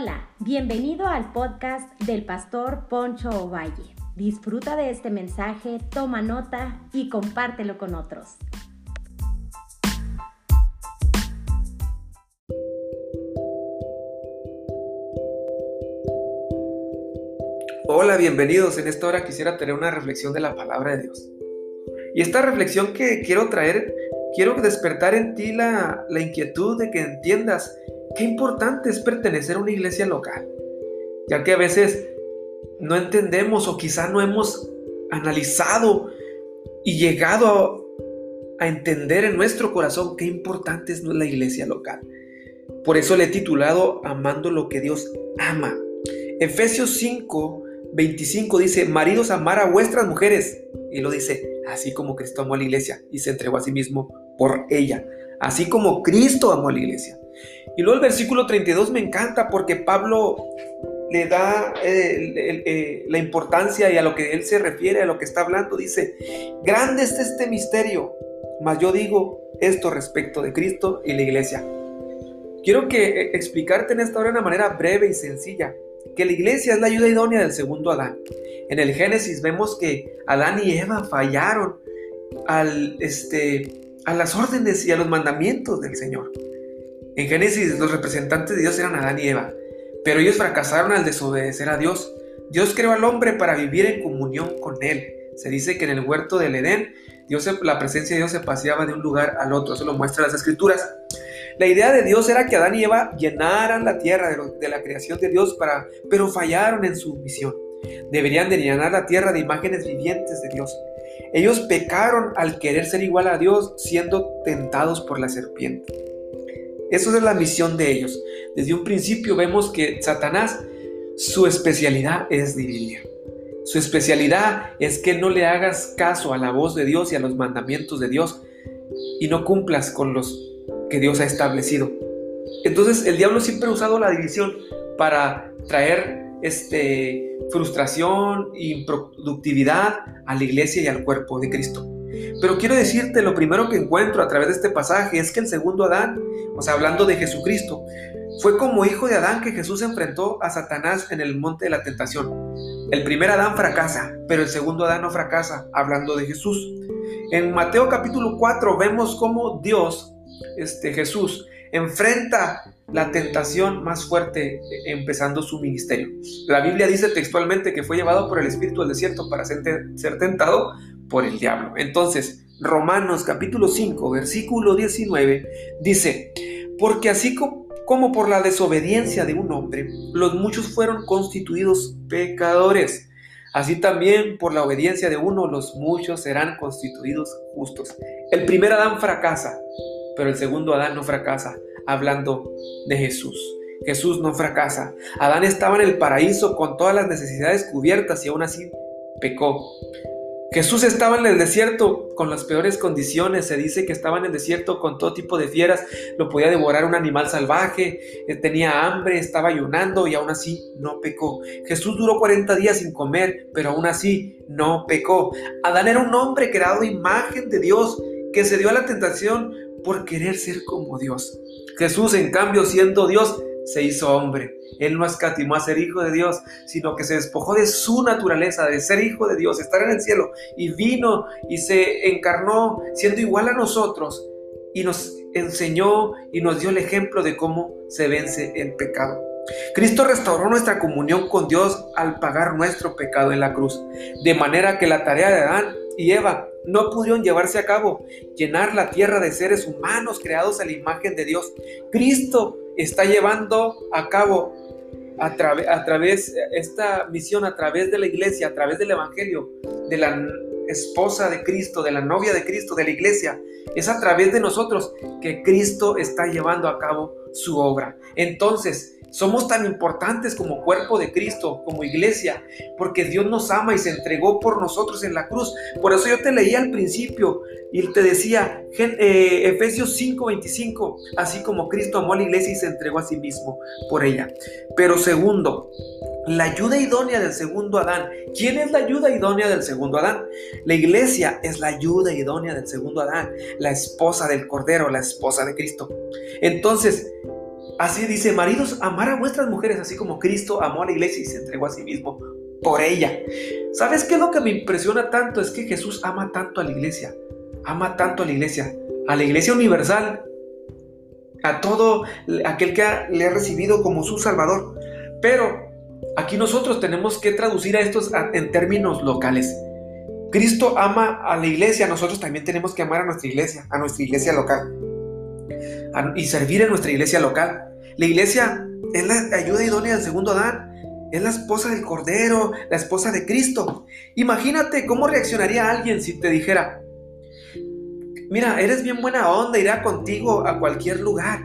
Hola, 0.00 0.28
bienvenido 0.38 1.08
al 1.08 1.32
podcast 1.32 2.00
del 2.04 2.24
pastor 2.24 2.86
Poncho 2.88 3.30
Ovalle. 3.30 3.96
Disfruta 4.14 4.76
de 4.76 4.90
este 4.90 5.10
mensaje, 5.10 5.78
toma 5.90 6.22
nota 6.22 6.80
y 6.92 7.08
compártelo 7.08 7.78
con 7.78 7.96
otros. 7.96 8.36
Hola, 17.88 18.16
bienvenidos. 18.18 18.78
En 18.78 18.86
esta 18.86 19.08
hora 19.08 19.24
quisiera 19.24 19.56
tener 19.56 19.74
una 19.74 19.90
reflexión 19.90 20.32
de 20.32 20.38
la 20.38 20.54
palabra 20.54 20.96
de 20.96 21.02
Dios. 21.02 21.28
Y 22.14 22.22
esta 22.22 22.40
reflexión 22.42 22.92
que 22.92 23.22
quiero 23.22 23.48
traer, 23.48 23.92
quiero 24.36 24.54
despertar 24.62 25.16
en 25.16 25.34
ti 25.34 25.52
la, 25.52 26.04
la 26.08 26.20
inquietud 26.20 26.78
de 26.78 26.92
que 26.92 27.00
entiendas 27.00 27.76
qué 28.16 28.24
importante 28.24 28.90
es 28.90 29.00
pertenecer 29.00 29.56
a 29.56 29.60
una 29.60 29.70
iglesia 29.70 30.06
local, 30.06 30.48
ya 31.28 31.44
que 31.44 31.52
a 31.52 31.56
veces 31.56 32.08
no 32.80 32.96
entendemos 32.96 33.68
o 33.68 33.76
quizá 33.76 34.08
no 34.08 34.20
hemos 34.20 34.70
analizado 35.10 36.10
y 36.84 36.98
llegado 36.98 37.86
a, 38.58 38.66
entender 38.66 39.24
en 39.24 39.36
nuestro 39.36 39.72
corazón 39.72 40.16
qué 40.16 40.24
importante 40.24 40.92
es 40.92 41.04
la 41.04 41.24
iglesia 41.24 41.64
local. 41.66 42.00
Por 42.84 42.96
eso 42.96 43.16
le 43.16 43.24
he 43.24 43.28
titulado 43.28 44.00
Amando 44.04 44.50
lo 44.50 44.68
que 44.68 44.80
Dios 44.80 45.12
ama. 45.38 45.76
Efesios 46.40 46.90
5, 46.94 47.62
25 47.92 48.58
dice, 48.58 48.84
maridos, 48.84 49.30
amar 49.30 49.60
a 49.60 49.70
vuestras 49.70 50.06
mujeres. 50.06 50.64
Y 50.90 51.00
lo 51.00 51.10
dice, 51.10 51.48
así 51.68 51.92
como 51.92 52.16
Cristo 52.16 52.42
amó 52.42 52.54
a 52.54 52.58
la 52.58 52.64
iglesia 52.64 53.00
y 53.12 53.20
se 53.20 53.30
entregó 53.30 53.56
a 53.56 53.60
sí 53.60 53.70
mismo 53.70 54.12
por 54.36 54.66
ella. 54.70 55.06
Así 55.40 55.68
como 55.68 56.02
Cristo 56.02 56.52
amó 56.52 56.68
a 56.68 56.72
la 56.72 56.78
iglesia. 56.80 57.18
Y 57.76 57.82
luego 57.82 57.96
el 57.96 58.02
versículo 58.02 58.46
32 58.46 58.90
me 58.90 59.00
encanta 59.00 59.48
porque 59.48 59.76
Pablo 59.76 60.36
le 61.10 61.26
da 61.26 61.74
eh, 61.82 62.62
eh, 62.66 63.04
la 63.08 63.18
importancia 63.18 63.90
y 63.90 63.96
a 63.96 64.02
lo 64.02 64.14
que 64.14 64.32
él 64.32 64.44
se 64.44 64.58
refiere, 64.58 65.02
a 65.02 65.06
lo 65.06 65.18
que 65.18 65.24
está 65.24 65.42
hablando. 65.42 65.76
Dice, 65.76 66.14
grande 66.64 67.04
es 67.04 67.12
este 67.12 67.46
misterio, 67.46 68.14
mas 68.60 68.78
yo 68.78 68.92
digo 68.92 69.40
esto 69.60 69.90
respecto 69.90 70.42
de 70.42 70.52
Cristo 70.52 71.02
y 71.04 71.12
la 71.14 71.22
iglesia. 71.22 71.64
Quiero 72.62 72.88
que 72.88 73.08
eh, 73.08 73.30
explicarte 73.34 73.92
en 73.92 74.00
esta 74.00 74.18
hora 74.18 74.30
de 74.30 74.38
una 74.38 74.42
manera 74.42 74.70
breve 74.70 75.08
y 75.08 75.14
sencilla 75.14 75.74
que 76.16 76.24
la 76.24 76.32
iglesia 76.32 76.74
es 76.74 76.80
la 76.80 76.88
ayuda 76.88 77.08
idónea 77.08 77.40
del 77.40 77.52
segundo 77.52 77.90
Adán. 77.90 78.18
En 78.68 78.78
el 78.78 78.92
Génesis 78.92 79.40
vemos 79.40 79.78
que 79.78 80.18
Adán 80.26 80.60
y 80.62 80.76
Eva 80.76 81.04
fallaron 81.04 81.76
al, 82.46 82.96
este, 83.00 83.70
a 84.04 84.14
las 84.14 84.34
órdenes 84.34 84.84
y 84.86 84.92
a 84.92 84.96
los 84.96 85.08
mandamientos 85.08 85.80
del 85.80 85.96
Señor. 85.96 86.32
En 87.18 87.26
Génesis 87.26 87.76
los 87.80 87.90
representantes 87.90 88.54
de 88.54 88.62
Dios 88.62 88.78
eran 88.78 88.94
Adán 88.94 89.18
y 89.18 89.26
Eva, 89.26 89.52
pero 90.04 90.20
ellos 90.20 90.36
fracasaron 90.36 90.92
al 90.92 91.04
desobedecer 91.04 91.68
a 91.68 91.76
Dios. 91.76 92.14
Dios 92.48 92.74
creó 92.76 92.92
al 92.92 93.02
hombre 93.02 93.32
para 93.32 93.56
vivir 93.56 93.86
en 93.86 94.04
comunión 94.04 94.54
con 94.60 94.76
él. 94.82 95.14
Se 95.34 95.50
dice 95.50 95.76
que 95.76 95.84
en 95.86 95.90
el 95.90 96.06
huerto 96.06 96.38
del 96.38 96.54
Edén, 96.54 96.94
Dios, 97.26 97.50
la 97.62 97.80
presencia 97.80 98.14
de 98.14 98.20
Dios 98.20 98.30
se 98.30 98.38
paseaba 98.38 98.86
de 98.86 98.92
un 98.92 99.00
lugar 99.00 99.36
al 99.40 99.52
otro, 99.52 99.74
eso 99.74 99.84
lo 99.84 99.94
muestra 99.94 100.26
las 100.26 100.34
escrituras. 100.34 100.94
La 101.58 101.66
idea 101.66 101.90
de 101.90 102.04
Dios 102.04 102.28
era 102.28 102.46
que 102.46 102.54
Adán 102.54 102.76
y 102.76 102.84
Eva 102.84 103.10
llenaran 103.16 103.84
la 103.84 103.98
tierra 103.98 104.30
de, 104.30 104.68
la 104.68 104.80
creación 104.84 105.18
de 105.18 105.28
Dios, 105.28 105.56
para, 105.58 105.88
pero 106.08 106.28
fallaron 106.28 106.84
en 106.84 106.94
su 106.94 107.16
misión. 107.16 107.52
Deberían 108.12 108.48
de 108.48 108.58
llenar 108.58 108.92
la 108.92 109.06
tierra 109.06 109.32
de 109.32 109.40
imágenes 109.40 109.84
vivientes 109.84 110.40
de 110.40 110.50
Dios. 110.50 110.72
Ellos 111.32 111.58
pecaron 111.62 112.32
al 112.36 112.60
querer 112.60 112.86
ser 112.86 113.02
igual 113.02 113.26
a 113.26 113.38
Dios, 113.38 113.74
siendo 113.76 114.40
tentados 114.44 115.00
por 115.00 115.18
la 115.18 115.28
serpiente. 115.28 116.17
Eso 116.90 117.14
es 117.16 117.22
la 117.22 117.34
misión 117.34 117.76
de 117.76 117.92
ellos. 117.92 118.22
Desde 118.56 118.74
un 118.74 118.84
principio 118.84 119.36
vemos 119.36 119.70
que 119.70 120.00
Satanás, 120.02 120.58
su 121.16 121.46
especialidad 121.46 122.26
es 122.30 122.56
dividir. 122.56 123.00
Su 123.64 123.78
especialidad 123.78 124.70
es 124.78 124.98
que 124.98 125.14
no 125.14 125.28
le 125.28 125.44
hagas 125.44 125.94
caso 125.96 126.32
a 126.32 126.38
la 126.38 126.50
voz 126.50 126.74
de 126.74 126.86
Dios 126.86 127.12
y 127.12 127.16
a 127.16 127.20
los 127.20 127.36
mandamientos 127.36 128.00
de 128.00 128.08
Dios 128.08 128.40
y 129.20 129.28
no 129.28 129.44
cumplas 129.44 129.90
con 129.90 130.14
los 130.14 130.42
que 130.88 131.00
Dios 131.00 131.20
ha 131.20 131.24
establecido. 131.24 131.90
Entonces 132.64 133.04
el 133.06 133.18
diablo 133.18 133.40
siempre 133.40 133.68
ha 133.68 133.72
usado 133.72 133.98
la 133.98 134.10
división 134.10 134.56
para 134.96 135.52
traer 135.66 136.24
este, 136.42 137.36
frustración, 137.50 138.48
improductividad 138.54 139.96
a 140.24 140.34
la 140.34 140.44
iglesia 140.44 140.82
y 140.82 140.86
al 140.86 141.04
cuerpo 141.04 141.38
de 141.38 141.50
Cristo. 141.50 141.97
Pero 142.40 142.58
quiero 142.58 142.74
decirte, 142.74 143.22
lo 143.22 143.34
primero 143.34 143.68
que 143.68 143.76
encuentro 143.76 144.22
a 144.22 144.28
través 144.28 144.48
de 144.48 144.54
este 144.54 144.70
pasaje 144.70 145.18
es 145.18 145.32
que 145.32 145.40
el 145.40 145.48
segundo 145.48 145.84
Adán, 145.84 146.20
o 146.56 146.62
sea, 146.62 146.74
hablando 146.74 147.04
de 147.04 147.16
Jesucristo, 147.16 147.84
fue 148.40 148.56
como 148.56 148.84
hijo 148.84 149.08
de 149.08 149.16
Adán 149.16 149.40
que 149.42 149.52
Jesús 149.52 149.82
enfrentó 149.82 150.42
a 150.42 150.50
Satanás 150.50 151.10
en 151.10 151.20
el 151.20 151.38
monte 151.38 151.64
de 151.64 151.70
la 151.70 151.82
tentación. 151.82 152.54
El 152.90 153.02
primer 153.02 153.30
Adán 153.30 153.56
fracasa, 153.56 154.12
pero 154.28 154.42
el 154.42 154.48
segundo 154.48 154.84
Adán 154.84 155.02
no 155.02 155.10
fracasa, 155.10 155.66
hablando 155.72 156.16
de 156.16 156.26
Jesús. 156.26 156.56
En 157.32 157.52
Mateo 157.52 157.88
capítulo 157.88 158.36
4 158.38 158.78
vemos 158.78 159.16
cómo 159.16 159.60
Dios, 159.62 160.14
este 160.56 160.92
Jesús, 160.92 161.46
enfrenta 161.72 162.62
la 162.92 163.10
tentación 163.10 163.82
más 163.84 164.06
fuerte 164.06 164.60
empezando 164.86 165.42
su 165.42 165.60
ministerio. 165.60 166.08
La 166.46 166.60
Biblia 166.60 166.86
dice 166.86 167.08
textualmente 167.10 167.74
que 167.74 167.82
fue 167.82 167.96
llevado 167.96 168.28
por 168.28 168.38
el 168.38 168.46
Espíritu 168.46 168.82
al 168.82 168.88
desierto 168.88 169.28
para 169.28 169.44
ser, 169.44 169.62
tentado 170.18 170.72
por 171.08 171.24
el 171.24 171.38
diablo. 171.38 171.74
Entonces, 171.76 172.44
Romanos 172.60 173.22
capítulo 173.24 173.68
5, 173.68 174.10
versículo 174.10 174.74
19 174.74 175.48
dice, 175.80 176.32
porque 176.78 177.08
así 177.08 177.36
como 177.86 178.12
por 178.12 178.28
la 178.28 178.42
desobediencia 178.42 179.24
de 179.24 179.34
un 179.34 179.52
hombre, 179.52 179.88
los 180.12 180.34
muchos 180.34 180.74
fueron 180.74 181.06
constituidos 181.06 181.96
pecadores, 182.08 183.08
así 183.54 183.76
también 183.76 184.38
por 184.38 184.52
la 184.52 184.64
obediencia 184.64 185.08
de 185.08 185.16
uno, 185.16 185.46
los 185.46 185.74
muchos 185.76 186.22
serán 186.22 186.56
constituidos 186.58 187.34
justos. 187.54 187.96
El 188.30 188.44
primer 188.44 188.72
Adán 188.72 189.00
fracasa, 189.00 189.58
pero 190.16 190.28
el 190.28 190.36
segundo 190.36 190.74
Adán 190.74 190.94
no 190.94 191.04
fracasa, 191.04 191.56
hablando 191.86 192.50
de 192.88 192.96
Jesús. 192.96 193.38
Jesús 193.86 194.20
no 194.20 194.34
fracasa. 194.34 194.92
Adán 195.20 195.44
estaba 195.44 195.76
en 195.76 195.82
el 195.82 195.98
paraíso 195.98 196.56
con 196.56 196.76
todas 196.76 196.94
las 196.94 197.06
necesidades 197.06 197.64
cubiertas 197.70 198.24
y 198.26 198.28
aún 198.28 198.42
así 198.42 198.70
pecó. 199.20 199.64
Jesús 200.50 200.82
estaba 200.82 201.18
en 201.18 201.26
el 201.26 201.38
desierto 201.38 202.08
con 202.14 202.30
las 202.30 202.44
peores 202.44 202.78
condiciones, 202.78 203.46
se 203.46 203.58
dice 203.58 203.84
que 203.84 203.92
estaba 203.92 204.16
en 204.16 204.24
el 204.24 204.32
desierto 204.32 204.80
con 204.80 204.96
todo 204.96 205.12
tipo 205.12 205.36
de 205.36 205.46
fieras, 205.48 205.84
lo 206.16 206.30
podía 206.30 206.48
devorar 206.48 206.86
un 206.86 206.94
animal 206.94 207.28
salvaje, 207.28 208.00
eh, 208.26 208.36
tenía 208.36 208.86
hambre, 208.86 209.18
estaba 209.18 209.50
ayunando 209.50 210.06
y 210.06 210.14
aún 210.14 210.30
así 210.30 210.64
no 210.78 211.00
pecó. 211.00 211.42
Jesús 211.66 211.98
duró 211.98 212.18
40 212.18 212.56
días 212.56 212.78
sin 212.78 212.92
comer, 212.92 213.48
pero 213.52 213.70
aún 213.70 213.84
así 213.84 214.38
no 214.48 214.86
pecó. 214.88 215.34
Adán 215.62 215.86
era 215.86 216.00
un 216.00 216.14
hombre 216.14 216.50
creado 216.50 216.82
imagen 216.82 217.50
de 217.50 217.60
Dios 217.60 218.02
que 218.32 218.44
se 218.44 218.56
dio 218.56 218.70
a 218.70 218.72
la 218.72 218.86
tentación 218.86 219.52
por 219.84 220.06
querer 220.06 220.36
ser 220.36 220.64
como 220.64 220.98
Dios. 220.98 221.38
Jesús, 221.76 222.14
en 222.14 222.30
cambio, 222.30 222.64
siendo 222.64 223.06
Dios, 223.06 223.42
se 223.66 223.82
hizo 223.82 224.16
hombre. 224.16 224.57
Él 224.78 224.98
no 224.98 225.06
escatimó 225.06 225.54
a 225.54 225.60
ser 225.60 225.78
hijo 225.78 226.02
de 226.02 226.12
Dios, 226.12 226.40
sino 226.66 226.94
que 226.96 227.04
se 227.04 227.14
despojó 227.14 227.54
de 227.54 227.66
su 227.66 228.02
naturaleza, 228.02 228.66
de 228.66 228.80
ser 228.80 229.02
hijo 229.02 229.26
de 229.26 229.36
Dios, 229.36 229.60
estar 229.60 229.82
en 229.82 229.90
el 229.90 230.00
cielo, 230.00 230.32
y 230.56 230.72
vino 230.74 231.26
y 231.48 231.58
se 231.58 232.08
encarnó 232.08 232.82
siendo 232.94 233.20
igual 233.20 233.48
a 233.48 233.52
nosotros, 233.52 234.24
y 234.74 234.84
nos 234.84 235.14
enseñó 235.34 236.12
y 236.32 236.40
nos 236.40 236.60
dio 236.60 236.70
el 236.70 236.78
ejemplo 236.78 237.22
de 237.22 237.36
cómo 237.36 237.74
se 237.88 238.08
vence 238.08 238.52
el 238.56 238.74
pecado. 238.74 239.20
Cristo 239.74 240.04
restauró 240.04 240.48
nuestra 240.50 240.78
comunión 240.78 241.28
con 241.28 241.48
Dios 241.48 241.84
al 241.96 242.18
pagar 242.18 242.54
nuestro 242.54 242.96
pecado 242.96 243.32
en 243.32 243.40
la 243.40 243.54
cruz, 243.54 243.80
de 244.22 244.34
manera 244.34 244.78
que 244.78 244.86
la 244.86 245.04
tarea 245.04 245.30
de 245.30 245.40
Adán 245.40 245.74
y 245.96 246.12
Eva 246.12 246.48
no 246.64 246.90
pudieron 246.90 247.22
llevarse 247.22 247.58
a 247.58 247.64
cabo, 247.64 248.04
llenar 248.36 248.74
la 248.74 248.90
tierra 248.90 249.20
de 249.20 249.32
seres 249.32 249.66
humanos 249.66 250.20
creados 250.22 250.60
a 250.60 250.64
la 250.64 250.72
imagen 250.72 251.16
de 251.16 251.24
Dios. 251.24 251.52
Cristo 251.90 252.58
está 252.78 253.04
llevando 253.04 253.76
a 253.92 254.08
cabo 254.08 254.54
a, 255.18 255.26
a 255.26 255.84
través 255.84 256.34
esta 256.52 257.08
misión 257.10 257.44
a 257.44 257.56
través 257.56 257.90
de 257.90 257.98
la 257.98 258.06
iglesia, 258.06 258.48
a 258.48 258.54
través 258.54 258.78
del 258.78 258.92
evangelio, 258.92 259.50
de 259.90 259.96
la 259.96 260.26
esposa 260.68 261.28
de 261.28 261.42
Cristo, 261.42 261.82
de 261.82 261.90
la 261.90 262.00
novia 262.00 262.32
de 262.32 262.44
Cristo, 262.44 262.74
de 262.74 262.84
la 262.84 262.90
iglesia. 262.90 263.40
Es 263.74 263.88
a 263.88 264.00
través 264.00 264.32
de 264.32 264.40
nosotros 264.40 264.94
que 265.20 265.42
Cristo 265.42 265.96
está 265.96 266.26
llevando 266.26 266.68
a 266.68 266.78
cabo 266.78 267.14
su 267.32 267.58
obra. 267.58 267.98
Entonces, 268.16 268.97
somos 269.10 269.48
tan 269.48 269.64
importantes 269.66 270.34
como 270.34 270.64
cuerpo 270.64 270.98
de 270.98 271.12
Cristo, 271.12 271.62
como 271.64 271.84
iglesia, 271.84 272.42
porque 272.76 273.04
Dios 273.04 273.26
nos 273.26 273.50
ama 273.50 273.74
y 273.74 273.78
se 273.78 273.90
entregó 273.90 274.40
por 274.40 274.60
nosotros 274.60 275.02
en 275.04 275.14
la 275.14 275.28
cruz. 275.28 275.54
Por 275.80 275.92
eso 275.92 276.08
yo 276.08 276.18
te 276.20 276.32
leía 276.32 276.60
al 276.60 276.70
principio 276.70 277.42
y 277.72 277.92
te 277.92 278.02
decía, 278.02 278.64
eh, 278.78 279.42
Efesios 279.44 279.96
5:25, 279.96 280.96
así 281.16 281.42
como 281.42 281.68
Cristo 281.68 281.98
amó 281.98 282.14
a 282.14 282.16
la 282.16 282.22
iglesia 282.22 282.52
y 282.52 282.56
se 282.56 282.66
entregó 282.66 282.98
a 282.98 283.06
sí 283.06 283.16
mismo 283.16 283.58
por 283.90 284.04
ella. 284.04 284.32
Pero 284.76 284.96
segundo, 284.96 285.70
la 286.28 286.44
ayuda 286.44 286.78
idónea 286.78 287.20
del 287.20 287.32
segundo 287.32 287.78
Adán. 287.78 288.10
¿Quién 288.36 288.58
es 288.58 288.70
la 288.70 288.78
ayuda 288.78 289.10
idónea 289.10 289.48
del 289.48 289.62
segundo 289.62 289.98
Adán? 289.98 290.26
La 290.66 290.74
iglesia 290.74 291.40
es 291.42 291.58
la 291.58 291.68
ayuda 291.68 292.12
idónea 292.12 292.54
del 292.54 292.66
segundo 292.66 293.00
Adán, 293.00 293.32
la 293.58 293.70
esposa 293.70 294.28
del 294.28 294.46
Cordero, 294.46 294.90
la 294.90 295.00
esposa 295.00 295.44
de 295.44 295.54
Cristo. 295.54 295.88
Entonces, 296.42 297.10
Así 297.78 298.06
dice, 298.06 298.32
maridos, 298.32 298.78
amar 298.80 299.08
a 299.08 299.16
vuestras 299.16 299.48
mujeres, 299.48 299.78
así 299.78 299.96
como 299.96 300.18
Cristo 300.18 300.62
amó 300.62 300.82
a 300.82 300.86
la 300.86 300.92
iglesia 300.92 301.22
y 301.22 301.26
se 301.26 301.38
entregó 301.38 301.66
a 301.66 301.70
sí 301.70 301.84
mismo 301.84 302.18
por 302.62 302.80
ella. 302.80 303.20
¿Sabes 303.72 304.04
qué 304.04 304.14
es 304.14 304.20
lo 304.20 304.32
que 304.32 304.40
me 304.40 304.50
impresiona 304.50 305.10
tanto? 305.10 305.40
Es 305.40 305.50
que 305.52 305.64
Jesús 305.64 306.00
ama 306.02 306.32
tanto 306.32 306.60
a 306.60 306.64
la 306.64 306.72
iglesia, 306.72 307.14
ama 307.64 307.96
tanto 307.96 308.24
a 308.24 308.26
la 308.26 308.32
iglesia, 308.32 308.74
a 309.06 309.14
la 309.14 309.22
iglesia 309.22 309.52
universal, 309.52 310.24
a 311.44 311.60
todo 311.60 312.04
aquel 312.44 312.74
que 312.74 312.82
le 313.10 313.24
ha 313.24 313.30
recibido 313.30 313.82
como 313.82 314.02
su 314.02 314.18
Salvador. 314.18 314.78
Pero 315.22 315.70
aquí 316.16 316.36
nosotros 316.36 316.80
tenemos 316.80 317.18
que 317.18 317.32
traducir 317.32 317.76
a 317.76 317.80
estos 317.80 318.10
en 318.32 318.50
términos 318.50 319.02
locales. 319.04 319.54
Cristo 320.32 320.76
ama 320.76 321.22
a 321.24 321.36
la 321.36 321.46
iglesia, 321.46 321.86
nosotros 321.86 322.20
también 322.20 322.44
tenemos 322.44 322.74
que 322.74 322.82
amar 322.82 323.02
a 323.02 323.06
nuestra 323.06 323.28
iglesia, 323.28 323.66
a 323.70 323.78
nuestra 323.78 324.04
iglesia 324.04 324.32
local. 324.32 324.77
Y 326.16 326.24
servir 326.26 326.62
en 326.62 326.70
nuestra 326.70 326.90
iglesia 326.90 327.20
local. 327.20 327.64
La 327.96 328.06
iglesia 328.06 328.66
es 328.92 329.06
la 329.06 329.36
ayuda 329.36 329.64
idónea 329.64 329.94
del 329.94 330.04
segundo 330.04 330.32
Adán. 330.32 330.72
Es 331.10 331.22
la 331.22 331.30
esposa 331.30 331.70
del 331.70 331.82
Cordero, 331.82 332.52
la 332.70 332.76
esposa 332.76 333.10
de 333.10 333.24
Cristo. 333.24 333.86
Imagínate 334.14 334.86
cómo 334.86 335.06
reaccionaría 335.06 335.70
alguien 335.70 336.02
si 336.02 336.20
te 336.20 336.28
dijera, 336.28 336.82
mira, 338.30 338.60
eres 338.60 338.82
bien 338.82 339.00
buena 339.00 339.30
onda, 339.30 339.58
irá 339.58 339.82
contigo 339.82 340.46
a 340.46 340.58
cualquier 340.58 341.00
lugar, 341.00 341.40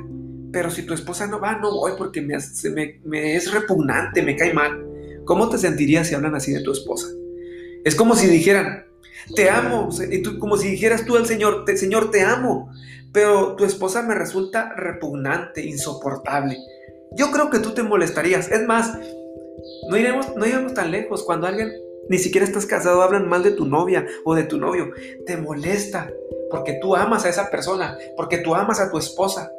pero 0.52 0.70
si 0.70 0.84
tu 0.84 0.94
esposa 0.94 1.28
no 1.28 1.40
va, 1.40 1.58
no 1.58 1.72
voy 1.72 1.94
porque 1.98 2.22
me, 2.22 2.36
es 2.36 3.52
repugnante, 3.54 4.22
me 4.22 4.36
cae 4.36 4.54
mal. 4.54 4.86
¿Cómo 5.26 5.50
te 5.50 5.58
sentirías 5.58 6.08
si 6.08 6.16
hablan 6.16 6.36
así 6.36 6.52
de 6.52 6.62
tu 6.62 6.72
esposa? 6.72 7.08
Es 7.86 7.96
como 7.96 8.16
si 8.16 8.28
dijeran, 8.28 8.86
te 9.36 9.50
amo, 9.50 9.90
y 10.10 10.22
tú, 10.22 10.40
como 10.40 10.58
si 10.58 10.70
dijeras 10.70 11.06
tú 11.06 11.16
al 11.16 11.26
Señor, 11.26 11.66
Señor, 11.76 12.12
te 12.12 12.22
amo, 12.22 12.72
pero 13.12 13.56
tu 13.56 13.66
esposa 13.66 14.02
me 14.02 14.16
resulta 14.16 14.74
repugnante, 14.76 15.64
insoportable. 15.64 16.58
Yo 17.16 17.32
creo 17.32 17.50
que 17.50 17.60
tú 17.60 17.72
te 17.72 17.84
molestarías. 17.84 18.52
Es 18.52 18.66
más, 18.66 18.98
no 19.90 19.98
iremos, 19.98 20.36
no 20.36 20.46
iremos 20.46 20.74
tan 20.74 20.92
lejos. 20.92 21.24
Cuando 21.24 21.48
alguien, 21.48 21.72
ni 22.10 22.18
siquiera 22.18 22.46
estás 22.46 22.66
casado, 22.66 23.02
hablan 23.02 23.30
mal 23.30 23.44
de 23.44 23.52
tu 23.52 23.66
novia 23.66 24.06
o 24.26 24.34
de 24.36 24.44
tu 24.44 24.58
novio, 24.58 24.92
te 25.26 25.38
molesta 25.38 26.10
porque 26.50 26.78
tú 26.80 26.96
amas 26.96 27.26
a 27.26 27.30
esa 27.30 27.50
persona, 27.50 27.98
porque 28.16 28.38
tú 28.38 28.54
amas 28.54 28.80
a 28.80 28.92
tu 28.92 29.00
esposa. 29.00 29.52